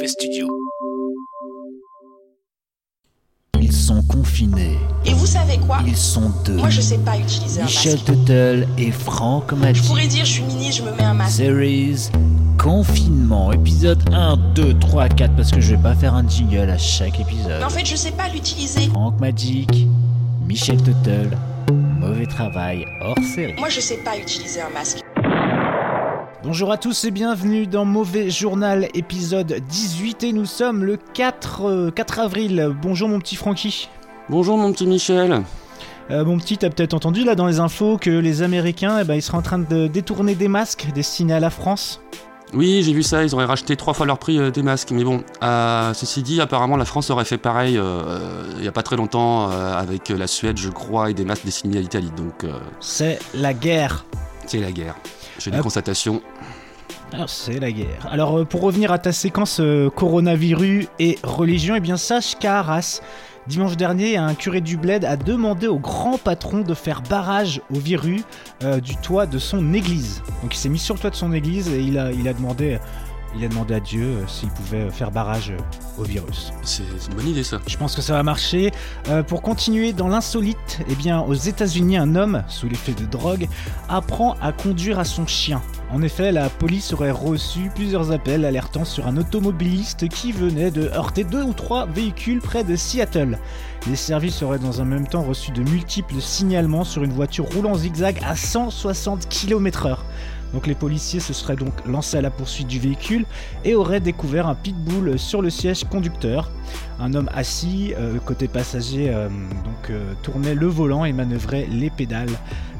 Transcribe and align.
Mauvais 0.00 0.08
Studio. 0.08 0.48
Ils 3.60 3.70
sont 3.70 4.02
confinés. 4.04 4.78
Et 5.04 5.12
vous 5.12 5.26
savez 5.26 5.58
quoi 5.58 5.80
Ils 5.86 5.94
sont 5.94 6.30
deux. 6.46 6.54
Moi, 6.54 6.70
je 6.70 6.80
sais 6.80 6.96
pas 6.96 7.18
utiliser 7.18 7.60
un 7.60 7.64
Michel 7.66 7.92
masque. 7.96 8.06
Tuttle 8.06 8.66
et 8.78 8.92
Franck 8.92 9.50
Je 9.50 9.54
Magic. 9.56 9.84
pourrais 9.84 10.06
dire, 10.06 10.24
je 10.24 10.30
suis 10.30 10.42
ministre, 10.44 10.84
je 10.86 10.90
me 10.90 10.96
mets 10.96 11.02
un 11.04 11.12
masque. 11.12 11.36
Series 11.36 12.08
Confinement, 12.56 13.52
épisode 13.52 14.02
1, 14.14 14.38
2, 14.54 14.78
3, 14.78 15.08
4, 15.10 15.36
parce 15.36 15.50
que 15.50 15.60
je 15.60 15.74
vais 15.74 15.82
pas 15.82 15.94
faire 15.94 16.14
un 16.14 16.26
jingle 16.26 16.70
à 16.70 16.78
chaque 16.78 17.20
épisode. 17.20 17.58
Mais 17.58 17.64
en 17.64 17.68
fait, 17.68 17.84
je 17.84 17.96
sais 17.96 18.12
pas 18.12 18.28
l'utiliser. 18.30 18.88
Franck 18.88 19.20
Magic, 19.20 19.86
Michel 20.46 20.78
Tuttle, 20.82 21.36
mauvais 21.98 22.24
travail 22.24 22.86
hors 23.02 23.18
série. 23.34 23.52
Moi, 23.58 23.68
je 23.68 23.80
sais 23.80 23.98
pas 23.98 24.16
utiliser 24.16 24.62
un 24.62 24.70
masque. 24.70 25.00
Bonjour 26.42 26.72
à 26.72 26.78
tous 26.78 27.04
et 27.04 27.10
bienvenue 27.10 27.66
dans 27.66 27.84
Mauvais 27.84 28.30
Journal, 28.30 28.88
épisode 28.94 29.60
18, 29.68 30.24
et 30.24 30.32
nous 30.32 30.46
sommes 30.46 30.84
le 30.84 30.96
4, 30.96 31.62
euh, 31.66 31.90
4 31.90 32.18
avril. 32.20 32.74
Bonjour 32.80 33.10
mon 33.10 33.18
petit 33.18 33.36
Francky. 33.36 33.88
Bonjour 34.30 34.56
mon 34.56 34.72
petit 34.72 34.86
Michel. 34.86 35.42
Euh, 36.10 36.24
mon 36.24 36.38
petit, 36.38 36.56
t'as 36.56 36.70
peut-être 36.70 36.94
entendu 36.94 37.24
là 37.24 37.34
dans 37.34 37.46
les 37.46 37.60
infos 37.60 37.98
que 37.98 38.10
les 38.10 38.40
Américains, 38.40 38.98
eh 39.00 39.04
ben, 39.04 39.14
ils 39.16 39.22
seraient 39.22 39.36
en 39.36 39.42
train 39.42 39.58
de 39.58 39.86
détourner 39.86 40.34
des 40.34 40.48
masques 40.48 40.86
destinés 40.94 41.34
à 41.34 41.40
la 41.40 41.50
France. 41.50 42.00
Oui, 42.52 42.82
j'ai 42.82 42.92
vu 42.92 43.02
ça, 43.02 43.22
ils 43.22 43.34
auraient 43.34 43.44
racheté 43.44 43.76
trois 43.76 43.94
fois 43.94 44.06
leur 44.06 44.18
prix 44.18 44.38
euh, 44.38 44.50
des 44.50 44.62
masques. 44.62 44.90
Mais 44.92 45.04
bon, 45.04 45.22
euh, 45.42 45.92
ceci 45.94 46.22
dit, 46.22 46.40
apparemment 46.40 46.76
la 46.76 46.86
France 46.86 47.10
aurait 47.10 47.26
fait 47.26 47.38
pareil 47.38 47.76
euh, 47.76 48.44
il 48.58 48.64
y 48.64 48.68
a 48.68 48.72
pas 48.72 48.82
très 48.82 48.96
longtemps 48.96 49.50
avec 49.50 50.08
la 50.08 50.26
Suède, 50.26 50.56
je 50.56 50.70
crois, 50.70 51.10
et 51.10 51.14
des 51.14 51.24
masques 51.24 51.44
destinés 51.44 51.78
à 51.78 51.80
l'Italie. 51.80 52.10
Donc 52.16 52.46
C'est 52.80 53.18
la 53.34 53.52
guerre. 53.52 54.06
c'est 54.46 54.58
la 54.58 54.72
guerre. 54.72 54.96
J'ai 55.40 55.50
des 55.50 55.56
Hop. 55.56 55.64
constatations. 55.64 56.22
Alors, 57.12 57.28
c'est 57.28 57.58
la 57.58 57.72
guerre. 57.72 58.06
Alors, 58.10 58.38
euh, 58.38 58.44
pour 58.44 58.60
revenir 58.60 58.92
à 58.92 58.98
ta 58.98 59.10
séquence 59.12 59.58
euh, 59.60 59.90
coronavirus 59.90 60.86
et 61.00 61.18
religion, 61.24 61.74
eh 61.74 61.80
bien, 61.80 61.96
sache 61.96 62.36
qu'à 62.36 62.60
Arras, 62.60 63.00
dimanche 63.48 63.76
dernier, 63.76 64.16
un 64.16 64.34
curé 64.34 64.60
du 64.60 64.76
bled 64.76 65.04
a 65.04 65.16
demandé 65.16 65.66
au 65.66 65.78
grand 65.78 66.18
patron 66.18 66.60
de 66.60 66.74
faire 66.74 67.02
barrage 67.02 67.60
au 67.74 67.78
virus 67.78 68.22
euh, 68.62 68.78
du 68.80 68.96
toit 68.96 69.26
de 69.26 69.38
son 69.38 69.72
église. 69.74 70.22
Donc, 70.42 70.54
il 70.54 70.58
s'est 70.58 70.68
mis 70.68 70.78
sur 70.78 70.94
le 70.94 71.00
toit 71.00 71.10
de 71.10 71.16
son 71.16 71.32
église 71.32 71.68
et 71.68 71.80
il 71.80 71.98
a, 71.98 72.12
il 72.12 72.28
a 72.28 72.32
demandé. 72.32 72.78
Il 73.36 73.44
a 73.44 73.48
demandé 73.48 73.74
à 73.74 73.80
Dieu 73.80 74.04
euh, 74.04 74.26
s'il 74.26 74.48
pouvait 74.50 74.82
euh, 74.82 74.90
faire 74.90 75.10
barrage 75.10 75.50
euh, 75.50 76.00
au 76.00 76.04
virus. 76.04 76.52
C'est 76.62 76.82
c'est 76.98 77.10
une 77.10 77.16
bonne 77.16 77.28
idée 77.28 77.44
ça. 77.44 77.60
Je 77.66 77.76
pense 77.76 77.94
que 77.94 78.02
ça 78.02 78.14
va 78.14 78.22
marcher. 78.22 78.72
Euh, 79.08 79.22
pour 79.22 79.42
continuer 79.42 79.92
dans 79.92 80.08
l'insolite, 80.08 80.80
eh 80.88 80.94
bien, 80.94 81.20
aux 81.20 81.34
États-Unis, 81.34 81.96
un 81.96 82.16
homme 82.16 82.42
sous 82.48 82.68
l'effet 82.68 82.92
de 82.92 83.06
drogue 83.06 83.48
apprend 83.88 84.36
à 84.40 84.52
conduire 84.52 84.98
à 84.98 85.04
son 85.04 85.26
chien. 85.26 85.62
En 85.92 86.02
effet, 86.02 86.30
la 86.32 86.48
police 86.48 86.92
aurait 86.92 87.10
reçu 87.10 87.70
plusieurs 87.74 88.12
appels 88.12 88.44
alertant 88.44 88.84
sur 88.84 89.06
un 89.06 89.16
automobiliste 89.16 90.08
qui 90.08 90.32
venait 90.32 90.70
de 90.70 90.88
heurter 90.88 91.24
deux 91.24 91.42
ou 91.42 91.52
trois 91.52 91.86
véhicules 91.86 92.40
près 92.40 92.62
de 92.62 92.76
Seattle. 92.76 93.38
Les 93.88 93.96
services 93.96 94.42
auraient 94.42 94.58
dans 94.58 94.80
un 94.80 94.84
même 94.84 95.06
temps 95.06 95.22
reçu 95.22 95.50
de 95.52 95.62
multiples 95.62 96.20
signalements 96.20 96.84
sur 96.84 97.02
une 97.02 97.12
voiture 97.12 97.46
roulant 97.46 97.72
en 97.72 97.76
zigzag 97.76 98.20
à 98.24 98.36
160 98.36 99.28
km/h. 99.28 99.98
Donc 100.52 100.66
les 100.66 100.74
policiers 100.74 101.20
se 101.20 101.32
seraient 101.32 101.56
donc 101.56 101.72
lancés 101.86 102.16
à 102.16 102.20
la 102.20 102.30
poursuite 102.30 102.66
du 102.66 102.78
véhicule 102.78 103.24
et 103.64 103.74
auraient 103.74 104.00
découvert 104.00 104.46
un 104.46 104.54
pitbull 104.54 105.18
sur 105.18 105.42
le 105.42 105.50
siège 105.50 105.84
conducteur. 105.84 106.50
Un 106.98 107.14
homme 107.14 107.30
assis, 107.32 107.94
euh, 107.96 108.18
côté 108.18 108.48
passager, 108.48 109.10
euh, 109.10 109.28
donc 109.28 109.90
euh, 109.90 110.12
tournait 110.22 110.54
le 110.54 110.66
volant 110.66 111.04
et 111.04 111.12
manœuvrait 111.12 111.66
les 111.70 111.90
pédales. 111.90 112.30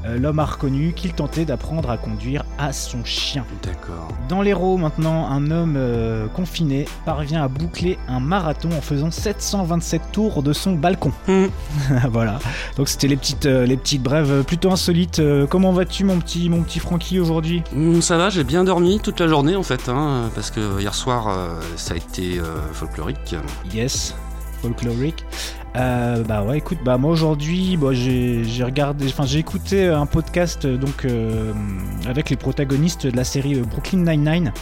Euh, 0.04 0.18
L'homme 0.18 0.38
a 0.38 0.44
reconnu 0.44 0.92
qu'il 0.92 1.12
tentait 1.12 1.44
d'apprendre 1.44 1.90
à 1.90 1.96
conduire 1.96 2.44
à 2.58 2.72
son 2.72 3.04
chien. 3.04 3.44
D'accord. 3.62 4.08
Dans 4.28 4.42
l'Hérault, 4.42 4.76
maintenant, 4.76 5.28
un 5.28 5.50
homme 5.50 5.74
euh, 5.76 6.26
confiné 6.28 6.86
parvient 7.04 7.42
à 7.42 7.48
boucler 7.48 7.98
un 8.08 8.20
marathon 8.20 8.70
en 8.76 8.80
faisant 8.80 9.10
727 9.10 10.02
tours 10.12 10.42
de 10.42 10.52
son 10.52 10.72
balcon. 10.72 11.12
Hmm. 11.28 11.46
voilà. 12.10 12.38
Donc 12.76 12.88
c'était 12.88 13.08
les 13.08 13.16
petites, 13.16 13.46
euh, 13.46 13.66
les 13.66 13.76
petites 13.76 14.02
brèves 14.02 14.44
plutôt 14.44 14.70
insolites. 14.70 15.18
Euh, 15.18 15.46
comment 15.46 15.72
vas-tu, 15.72 16.04
mon 16.04 16.18
petit, 16.18 16.48
mon 16.48 16.62
petit 16.62 16.78
Francky, 16.78 17.20
aujourd'hui? 17.20 17.62
Hmm, 17.72 18.00
ça 18.00 18.16
va, 18.16 18.30
j'ai 18.30 18.44
bien 18.44 18.64
dormi 18.64 19.00
toute 19.00 19.20
la 19.20 19.28
journée 19.28 19.56
en 19.56 19.62
fait, 19.62 19.88
hein, 19.88 20.30
parce 20.34 20.50
que 20.50 20.80
hier 20.80 20.94
soir 20.94 21.28
euh, 21.28 21.48
ça 21.76 21.94
a 21.94 21.96
été 21.96 22.38
euh, 22.38 22.60
folklorique. 22.72 23.34
Yes, 23.72 24.14
folklorique. 24.60 25.24
Euh, 25.76 26.24
bah 26.24 26.42
ouais, 26.42 26.58
écoute, 26.58 26.78
bah 26.84 26.98
moi 26.98 27.12
aujourd'hui, 27.12 27.76
bah, 27.76 27.92
j'ai 27.92 28.64
regardé, 28.64 29.06
enfin 29.06 29.24
j'ai 29.24 29.38
écouté 29.38 29.86
un 29.86 30.06
podcast 30.06 30.64
euh, 30.64 30.76
donc 30.76 31.04
euh, 31.04 31.52
avec 32.08 32.28
les 32.30 32.36
protagonistes 32.36 33.06
de 33.06 33.16
la 33.16 33.24
série 33.24 33.54
euh, 33.54 33.62
Brooklyn 33.62 34.04
Nine-Nine. 34.04 34.52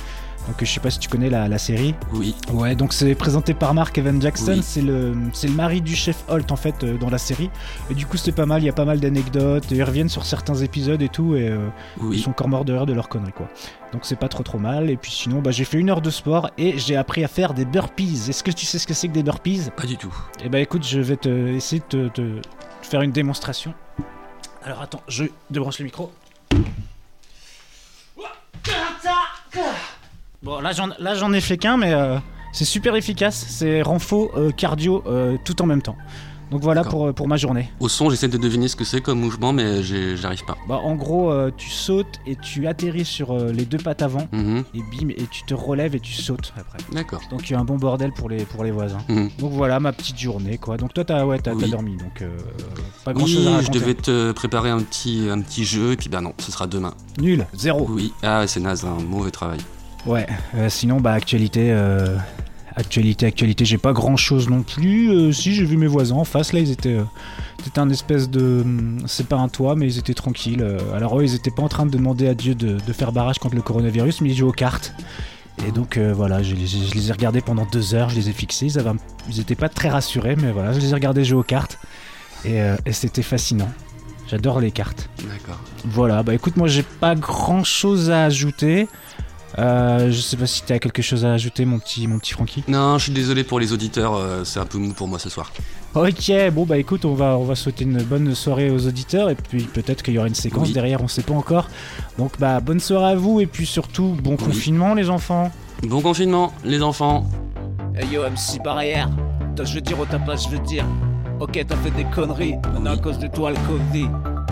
Donc 0.48 0.56
je 0.60 0.64
sais 0.64 0.80
pas 0.80 0.90
si 0.90 0.98
tu 0.98 1.08
connais 1.10 1.28
la, 1.28 1.46
la 1.46 1.58
série. 1.58 1.94
Oui. 2.14 2.34
Ouais, 2.52 2.74
donc 2.74 2.92
c'est 2.94 3.14
présenté 3.14 3.52
par 3.54 3.74
Mark 3.74 3.96
Evan 3.98 4.20
Jackson. 4.20 4.54
Oui. 4.56 4.62
C'est 4.62 4.80
le 4.80 5.14
c'est 5.34 5.46
le 5.46 5.52
mari 5.54 5.82
du 5.82 5.94
chef 5.94 6.24
Holt 6.28 6.50
en 6.50 6.56
fait 6.56 6.82
euh, 6.84 6.96
dans 6.96 7.10
la 7.10 7.18
série. 7.18 7.50
Et 7.90 7.94
du 7.94 8.06
coup 8.06 8.16
c'est 8.16 8.32
pas 8.32 8.46
mal. 8.46 8.62
Il 8.62 8.66
y 8.66 8.68
a 8.70 8.72
pas 8.72 8.86
mal 8.86 8.98
d'anecdotes. 8.98 9.70
et 9.70 9.76
Ils 9.76 9.84
reviennent 9.84 10.08
sur 10.08 10.24
certains 10.24 10.54
épisodes 10.56 11.02
et 11.02 11.08
tout 11.10 11.36
et 11.36 11.48
euh, 11.48 11.68
ils 11.98 12.04
Oui. 12.04 12.18
sont 12.20 12.30
encore 12.30 12.48
morts 12.48 12.64
de 12.64 12.72
rire 12.72 12.86
de 12.86 12.94
leur 12.94 13.08
conneries 13.10 13.32
quoi. 13.32 13.48
Donc 13.92 14.02
c'est 14.04 14.16
pas 14.18 14.28
trop 14.28 14.42
trop 14.42 14.58
mal. 14.58 14.88
Et 14.90 14.96
puis 14.96 15.12
sinon 15.12 15.40
bah 15.42 15.50
j'ai 15.50 15.64
fait 15.64 15.78
une 15.78 15.90
heure 15.90 16.00
de 16.00 16.10
sport 16.10 16.50
et 16.56 16.78
j'ai 16.78 16.96
appris 16.96 17.22
à 17.24 17.28
faire 17.28 17.52
des 17.52 17.66
burpees. 17.66 18.28
Est-ce 18.30 18.42
que 18.42 18.50
tu 18.50 18.64
sais 18.64 18.78
ce 18.78 18.86
que 18.86 18.94
c'est 18.94 19.08
que 19.08 19.12
des 19.12 19.22
burpees? 19.22 19.70
Pas 19.76 19.84
du 19.86 19.98
tout. 19.98 20.14
Eh 20.42 20.48
bah 20.48 20.60
écoute, 20.60 20.84
je 20.86 20.98
vais 21.00 21.16
te 21.16 21.28
essayer 21.28 21.82
de 21.90 22.08
te, 22.08 22.22
te 22.22 22.40
faire 22.82 23.02
une 23.02 23.12
démonstration. 23.12 23.74
Alors 24.64 24.80
attends, 24.80 25.02
je 25.08 25.24
débranche 25.50 25.78
le 25.78 25.84
micro. 25.84 26.10
Bon, 30.42 30.60
là 30.60 30.70
j'en, 30.72 31.32
ai 31.32 31.40
fait 31.40 31.58
qu'un, 31.58 31.76
mais 31.76 31.92
euh, 31.92 32.16
c'est 32.52 32.64
super 32.64 32.94
efficace. 32.94 33.44
C'est 33.48 33.82
renfo, 33.82 34.30
euh, 34.36 34.50
cardio, 34.52 35.02
euh, 35.06 35.36
tout 35.44 35.60
en 35.62 35.66
même 35.66 35.82
temps. 35.82 35.96
Donc 36.52 36.62
voilà 36.62 36.82
pour, 36.82 37.12
pour 37.12 37.28
ma 37.28 37.36
journée. 37.36 37.70
Au 37.78 37.88
son, 37.90 38.08
j'essaie 38.08 38.28
de 38.28 38.38
deviner 38.38 38.68
ce 38.68 38.76
que 38.76 38.84
c'est 38.84 39.02
comme 39.02 39.20
mouvement, 39.20 39.52
mais 39.52 39.82
j'arrive 39.82 40.46
pas. 40.46 40.56
Bah, 40.66 40.76
en 40.82 40.94
gros, 40.94 41.30
euh, 41.30 41.50
tu 41.54 41.68
sautes 41.68 42.20
et 42.26 42.36
tu 42.36 42.66
atterris 42.66 43.04
sur 43.04 43.32
euh, 43.32 43.52
les 43.52 43.66
deux 43.66 43.76
pattes 43.76 44.00
avant, 44.00 44.26
Mhm. 44.32 44.64
et 44.74 44.78
bim, 44.78 45.10
et 45.10 45.26
tu 45.30 45.42
te 45.42 45.52
relèves 45.52 45.94
et 45.94 46.00
tu 46.00 46.12
sautes 46.14 46.54
après. 46.58 46.78
D'accord. 46.92 47.20
Donc 47.30 47.50
il 47.50 47.52
y 47.52 47.56
a 47.56 47.58
un 47.58 47.64
bon 47.64 47.76
bordel 47.76 48.12
pour 48.12 48.30
les, 48.30 48.46
pour 48.46 48.64
les 48.64 48.70
voisins. 48.70 49.02
Mhm. 49.10 49.28
Donc 49.40 49.52
voilà 49.52 49.78
ma 49.78 49.92
petite 49.92 50.18
journée 50.18 50.56
quoi. 50.56 50.78
Donc 50.78 50.94
toi 50.94 51.04
t'as 51.04 51.22
ouais, 51.26 51.38
dormi, 51.38 51.96
donc 51.98 52.22
euh, 52.22 52.30
pas 53.04 53.12
grand 53.12 53.26
chose 53.26 53.40
Oui, 53.40 53.46
à 53.48 53.50
je 53.50 53.56
raconter. 53.66 53.78
devais 53.80 53.94
te 53.94 54.32
préparer 54.32 54.70
un 54.70 54.80
petit, 54.80 55.28
un 55.30 55.42
petit 55.42 55.66
jeu, 55.66 55.92
et 55.92 55.96
puis 55.96 56.08
bah 56.08 56.22
non, 56.22 56.32
ce 56.38 56.50
sera 56.50 56.66
demain. 56.66 56.94
Nul, 57.20 57.44
zéro. 57.52 57.84
Oui, 57.90 58.14
ah 58.22 58.46
c'est 58.46 58.60
naze, 58.60 58.86
un 58.86 59.02
mauvais 59.02 59.30
travail. 59.32 59.58
Ouais, 60.06 60.26
euh, 60.54 60.68
sinon, 60.68 61.00
bah, 61.00 61.12
actualité, 61.12 61.70
euh, 61.70 62.16
actualité, 62.76 63.26
actualité, 63.26 63.64
j'ai 63.64 63.78
pas 63.78 63.92
grand 63.92 64.16
chose 64.16 64.48
non 64.48 64.62
plus. 64.62 65.10
Euh, 65.10 65.32
si, 65.32 65.54
j'ai 65.54 65.64
vu 65.64 65.76
mes 65.76 65.86
voisins 65.86 66.16
en 66.16 66.24
face, 66.24 66.52
là, 66.52 66.60
ils 66.60 66.70
étaient. 66.70 66.96
c'était 67.64 67.80
un 67.80 67.90
espèce 67.90 68.30
de. 68.30 68.62
hum, 68.62 69.00
C'est 69.06 69.26
pas 69.26 69.36
un 69.36 69.48
toit, 69.48 69.74
mais 69.76 69.86
ils 69.86 69.98
étaient 69.98 70.14
tranquilles. 70.14 70.64
alors, 70.94 71.18
eux, 71.20 71.24
ils 71.24 71.34
étaient 71.34 71.50
pas 71.50 71.62
en 71.62 71.68
train 71.68 71.84
de 71.86 71.90
demander 71.90 72.28
à 72.28 72.34
Dieu 72.34 72.54
de, 72.54 72.78
de 72.78 72.92
faire 72.92 73.12
barrage 73.12 73.38
contre 73.38 73.56
le 73.56 73.62
coronavirus, 73.62 74.20
mais 74.22 74.30
ils 74.30 74.36
jouaient 74.36 74.48
aux 74.48 74.52
cartes. 74.52 74.94
Et 75.66 75.72
donc, 75.72 75.96
euh, 75.96 76.12
voilà, 76.14 76.42
je, 76.42 76.54
les- 76.54 76.66
je 76.68 76.94
les 76.94 77.08
ai 77.08 77.12
regardés 77.12 77.40
pendant 77.40 77.66
deux 77.72 77.92
heures, 77.94 78.10
je 78.10 78.14
les 78.14 78.28
ai 78.28 78.32
fixés. 78.32 78.66
Ils, 78.66 78.78
avaient 78.78 78.90
ils 79.28 79.40
étaient 79.40 79.56
pas 79.56 79.68
très 79.68 79.88
rassurés, 79.88 80.36
mais 80.36 80.52
voilà, 80.52 80.72
je 80.72 80.78
les 80.78 80.90
ai 80.90 80.94
regardés 80.94 81.24
jouer 81.24 81.40
aux 81.40 81.42
cartes. 81.42 81.78
Et, 82.44 82.60
euh, 82.62 82.76
et 82.86 82.92
c'était 82.92 83.22
fascinant. 83.22 83.68
J'adore 84.30 84.60
les 84.60 84.70
cartes. 84.70 85.08
D'accord. 85.28 85.58
Voilà, 85.86 86.22
bah 86.22 86.32
écoute, 86.34 86.56
moi 86.56 86.68
j'ai 86.68 86.84
pas 86.84 87.16
grand 87.16 87.64
chose 87.64 88.10
à 88.10 88.24
ajouter. 88.24 88.86
Euh, 89.58 90.10
je 90.10 90.20
sais 90.20 90.36
pas 90.36 90.46
si 90.46 90.62
t'as 90.62 90.78
quelque 90.78 91.02
chose 91.02 91.24
à 91.24 91.32
ajouter, 91.32 91.64
mon 91.64 91.78
petit, 91.78 92.06
mon 92.06 92.18
petit 92.18 92.32
Francky. 92.32 92.62
Non, 92.68 92.96
je 92.98 93.04
suis 93.04 93.12
désolé 93.12 93.42
pour 93.44 93.58
les 93.58 93.72
auditeurs, 93.72 94.14
euh, 94.14 94.44
c'est 94.44 94.60
un 94.60 94.66
peu 94.66 94.78
mou 94.78 94.92
pour 94.92 95.08
moi 95.08 95.18
ce 95.18 95.28
soir. 95.28 95.50
Ok, 95.94 96.30
bon 96.52 96.64
bah 96.64 96.78
écoute, 96.78 97.04
on 97.04 97.14
va, 97.14 97.36
on 97.36 97.44
va 97.44 97.54
souhaiter 97.56 97.84
une 97.84 98.02
bonne 98.02 98.34
soirée 98.34 98.70
aux 98.70 98.86
auditeurs 98.86 99.30
et 99.30 99.34
puis 99.34 99.62
peut-être 99.64 100.02
qu'il 100.02 100.14
y 100.14 100.18
aura 100.18 100.28
une 100.28 100.34
séquence 100.34 100.68
Oui. 100.68 100.74
derrière, 100.74 101.02
on 101.02 101.08
sait 101.08 101.22
pas 101.22 101.34
encore. 101.34 101.68
Donc 102.18 102.38
bah 102.38 102.60
bonne 102.60 102.78
soirée 102.78 103.12
à 103.12 103.16
vous 103.16 103.40
et 103.40 103.46
puis 103.46 103.66
surtout 103.66 104.16
bon 104.22 104.36
Oui. 104.38 104.44
confinement 104.44 104.94
les 104.94 105.10
enfants. 105.10 105.50
Bon 105.82 106.00
confinement, 106.02 106.52
les 106.64 106.82
enfants. 106.82 107.26
Hey 107.96 108.06
yo 108.12 108.22
MC 108.22 108.62
Barrière, 108.62 109.08
je 109.60 109.74
veux 109.74 109.80
dire 109.80 109.98
au 109.98 110.04
ta 110.04 110.18
place, 110.20 110.44
je 110.44 110.50
veux 110.50 110.62
dire. 110.64 110.84
Ok, 111.40 111.58
t'as 111.66 111.76
fait 111.76 111.90
des 111.92 112.04
conneries, 112.04 112.54
maintenant 112.72 112.92
à 112.92 112.96
cause 112.96 113.18
de 113.18 113.26
toi 113.28 113.50
le 113.50 113.56
Covid. 113.66 114.08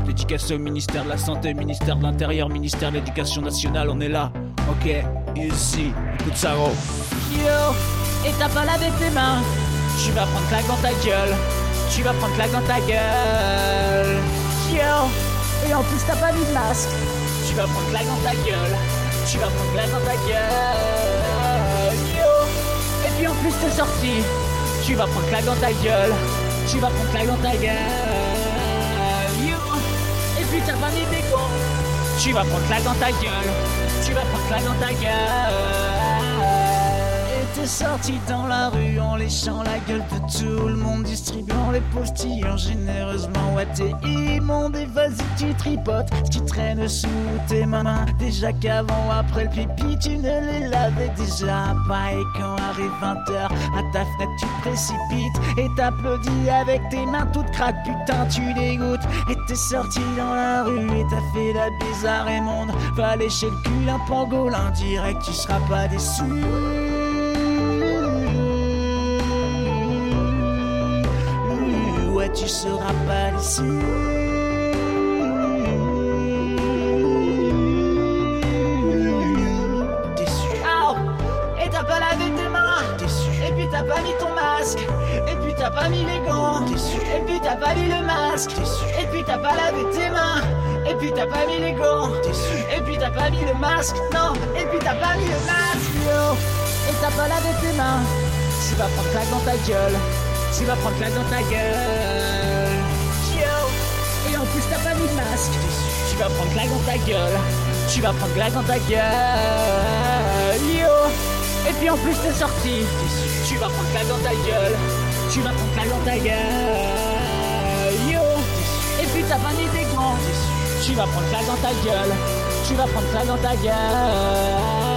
L'éducation, 0.06 0.58
ministère 0.58 1.05
de 1.05 1.08
la 1.11 1.19
Santé, 1.19 1.53
ministère 1.53 1.97
de 1.97 2.03
l'Intérieur, 2.05 2.49
ministère 2.49 2.91
de 2.91 2.97
l'Éducation 2.97 3.43
nationale, 3.43 3.88
on 3.91 4.00
est 4.00 4.08
là. 4.08 4.32
Ok, 4.69 4.87
ici, 5.37 5.93
écoute 6.21 6.37
ça 6.37 6.55
gros. 6.55 6.73
Yo, 7.33 7.75
et 8.27 8.33
t'as 8.39 8.49
pas 8.49 8.65
lavé 8.65 8.87
tes 8.99 9.11
mains. 9.11 9.43
Tu 10.05 10.11
vas 10.13 10.27
prendre 10.27 10.47
claque 10.49 10.67
dans 10.67 10.77
ta 10.77 10.91
gueule, 11.05 11.35
tu 11.91 12.03
vas 12.03 12.13
prendre 12.15 12.35
claque 12.35 12.53
dans 12.53 12.63
ta 12.63 12.81
gueule. 12.81 14.17
Yo, 14.71 15.69
et 15.69 15.75
en 15.75 15.83
plus 15.83 16.01
t'as 16.07 16.17
pas 16.17 16.33
mis 16.33 16.45
de 16.45 16.53
masque. 16.53 16.89
Tu 17.49 17.55
vas 17.55 17.63
prendre 17.65 17.89
claque 17.91 18.07
dans 18.07 18.29
ta 18.29 18.35
gueule, 18.35 18.77
tu 19.31 19.39
vas 19.39 19.47
prendre 19.47 19.73
claque 19.73 19.91
dans 19.91 20.01
ta 20.01 20.17
gueule. 20.27 21.97
Yo, 22.19 23.07
Et 23.07 23.11
puis 23.17 23.29
en 23.29 23.35
plus 23.35 23.53
t'es 23.53 23.71
sorti. 23.77 24.13
tu 24.85 24.95
vas 24.95 25.07
prendre 25.07 25.27
claque 25.29 25.45
dans 25.45 25.55
ta 25.57 25.73
gueule, 25.73 26.13
tu 26.69 26.79
vas 26.79 26.89
prendre 26.89 27.11
claque 27.13 27.27
dans 27.29 27.49
ta 27.49 27.57
gueule. 27.57 27.73
Yo, 29.47 29.57
Et 30.41 30.45
puis 30.45 30.61
t'as 30.67 30.75
pas 30.75 30.91
mis 30.91 31.07
des 31.15 31.23
gants. 31.31 31.51
tu 32.21 32.33
vas 32.33 32.45
prendre 32.45 32.67
claque 32.67 32.85
dans 32.85 32.95
ta 32.95 33.11
gueule, 33.13 33.51
tu 34.06 34.12
vas 34.12 34.20
prendre 34.20 34.47
claque 34.47 34.64
dans 34.64 34.87
ta 34.87 34.93
gueule. 34.93 35.86
Sorti 37.67 38.15
dans 38.29 38.47
la 38.47 38.69
rue 38.69 39.01
en 39.01 39.17
léchant 39.17 39.63
la 39.65 39.79
gueule 39.81 40.05
de 40.13 40.39
tout 40.39 40.69
le 40.69 40.77
monde, 40.77 41.03
distribuant 41.03 41.73
les 41.73 41.81
postillons 41.93 42.57
généreusement. 42.57 43.55
Ouais, 43.55 43.67
t'es 43.75 43.93
immonde 44.05 44.77
et 44.77 44.87
vas-y, 44.87 45.37
tu 45.37 45.53
tripotes 45.55 46.07
ce 46.25 46.31
qui 46.31 46.45
traîne 46.45 46.89
sous 46.89 47.09
tes 47.49 47.67
mains. 47.67 48.07
Déjà 48.21 48.53
qu'avant 48.53 49.11
après 49.11 49.45
le 49.45 49.51
pipi, 49.51 49.99
tu 49.99 50.17
ne 50.17 50.23
les 50.23 50.69
lavais 50.69 51.11
déjà 51.17 51.75
pas. 51.89 52.13
Et 52.13 52.23
quand 52.39 52.57
arrive 52.71 52.93
20h, 53.03 53.45
à 53.45 53.83
ta 53.93 54.05
fenêtre, 54.05 54.33
tu 54.39 54.47
te 54.47 54.61
précipites 54.63 55.59
et 55.59 55.69
t'applaudis 55.77 56.49
avec 56.49 56.89
tes 56.89 57.05
mains 57.05 57.27
toutes 57.33 57.51
craques. 57.51 57.85
Putain, 57.85 58.27
tu 58.27 58.55
dégoûtes. 58.55 59.05
Et 59.29 59.37
t'es 59.49 59.57
sorti 59.57 60.01
dans 60.17 60.35
la 60.35 60.63
rue 60.63 60.87
et 60.87 61.05
t'as 61.11 61.35
fait 61.35 61.53
la 61.53 61.69
bizarre 61.85 62.29
et 62.29 62.41
monde. 62.41 62.71
Va 62.95 63.17
lécher 63.17 63.51
le 63.51 63.63
cul 63.65 63.91
un 63.91 63.99
pangolin 64.07 64.71
direct, 64.71 65.21
tu 65.25 65.33
seras 65.33 65.61
pas 65.69 65.89
déçu. 65.89 66.23
Tu 72.37 72.49
seras 72.49 72.93
pas 73.06 73.31
déçu. 73.37 73.62
Déçu. 80.17 80.53
Ow 80.65 80.97
Et 81.65 81.71
t'as 81.71 81.83
pas 81.83 82.00
lavé 82.00 82.31
tes 82.37 82.49
mains? 82.50 82.83
Déçu. 82.99 83.31
Et 83.43 83.53
puis 83.53 83.69
t'as 83.71 83.83
pas 83.83 84.00
mis 84.03 84.15
ton 84.21 84.35
masque? 84.35 84.87
Et 85.27 85.37
puis 85.37 85.55
t'as 85.56 85.71
pas 85.71 85.88
mis 85.88 86.05
les 86.05 86.21
gants? 86.29 86.61
Déçu. 86.61 86.99
Et 86.99 87.21
puis 87.27 87.41
t'as 87.41 87.56
pas 87.56 87.75
mis 87.75 87.88
le 87.88 88.05
masque? 88.05 88.50
Déçu. 88.50 88.85
Et 89.00 89.06
puis 89.06 89.25
t'as 89.25 89.39
pas 89.39 89.55
lavé 89.55 89.89
tes 89.93 90.11
mains? 90.11 90.43
Et 90.89 90.94
puis 90.94 91.12
t'as 91.12 91.27
pas 91.27 91.47
mis 91.47 91.59
les 91.59 91.73
gants? 91.73 92.09
Déçu. 92.23 92.59
Et 92.77 92.81
puis 92.82 92.99
t'as 92.99 93.11
pas 93.11 93.31
mis 93.31 93.44
le 93.44 93.55
masque? 93.55 93.97
Non 94.12 94.35
Et 94.55 94.67
puis 94.67 94.79
t'as 94.79 94.94
pas 94.94 95.17
mis 95.17 95.25
le 95.25 95.41
masque 95.49 95.94
Yo 96.05 96.37
Et 96.91 96.94
t'as 97.00 97.11
pas 97.17 97.29
lavé 97.29 97.49
tes 97.62 97.77
mains? 97.77 98.05
Tu 98.69 98.75
vas 98.75 98.89
prendre 98.89 99.11
claque 99.11 99.31
dans 99.31 99.41
ta 99.41 99.56
gueule 99.67 99.97
Tu 100.58 100.64
vas 100.64 100.75
prendre 100.76 100.97
claque 100.97 101.14
dans 101.14 101.25
ta 101.25 101.43
gueule. 101.43 102.81
Yo. 103.37 104.31
Et 104.31 104.37
en 104.37 104.44
plus 104.47 104.62
t'as 104.70 104.79
pas 104.79 104.94
mis 104.94 105.06
de 105.06 105.14
masque. 105.14 105.53
Tu 106.11 106.17
vas 106.17 106.31
prendre 106.31 106.50
claque 106.53 106.70
dans 106.70 106.91
ta 106.91 106.97
gueule. 106.97 107.38
Tu 107.93 108.00
vas 108.00 108.12
prendre 108.14 108.32
claque 108.32 108.55
dans 108.55 108.62
ta 108.62 108.79
gueule. 108.79 109.03
Yo. 110.73 111.69
Et 111.69 111.73
puis 111.75 111.91
en 111.91 111.97
plus 111.99 112.14
t'es 112.14 112.32
sorti. 112.32 112.87
Tu 113.47 113.56
vas 113.56 113.69
prendre 113.69 113.91
claque 113.91 114.08
dans 114.08 114.19
ta 114.19 114.31
gueule. 114.31 114.76
Tu 115.31 115.41
vas 115.43 115.50
prendre 115.50 115.73
claque 115.75 115.91
dans 115.91 116.05
ta 116.11 116.17
gueule. 116.17 116.35
Yo. 118.11 118.23
Et 119.03 119.06
puis 119.12 119.25
t'as 119.29 119.37
pas 119.37 119.53
mis 119.53 119.69
des 119.79 119.85
gants. 119.94 120.17
Tu 120.82 120.94
vas 120.94 121.06
prendre 121.06 121.29
claque 121.29 121.47
dans 121.47 121.56
ta 121.56 121.75
gueule. 121.85 122.14
Tu 122.67 122.75
vas 122.75 122.87
prendre 122.87 123.11
claque 123.11 123.26
dans 123.26 123.37
ta 123.37 123.55
gueule 123.56 124.95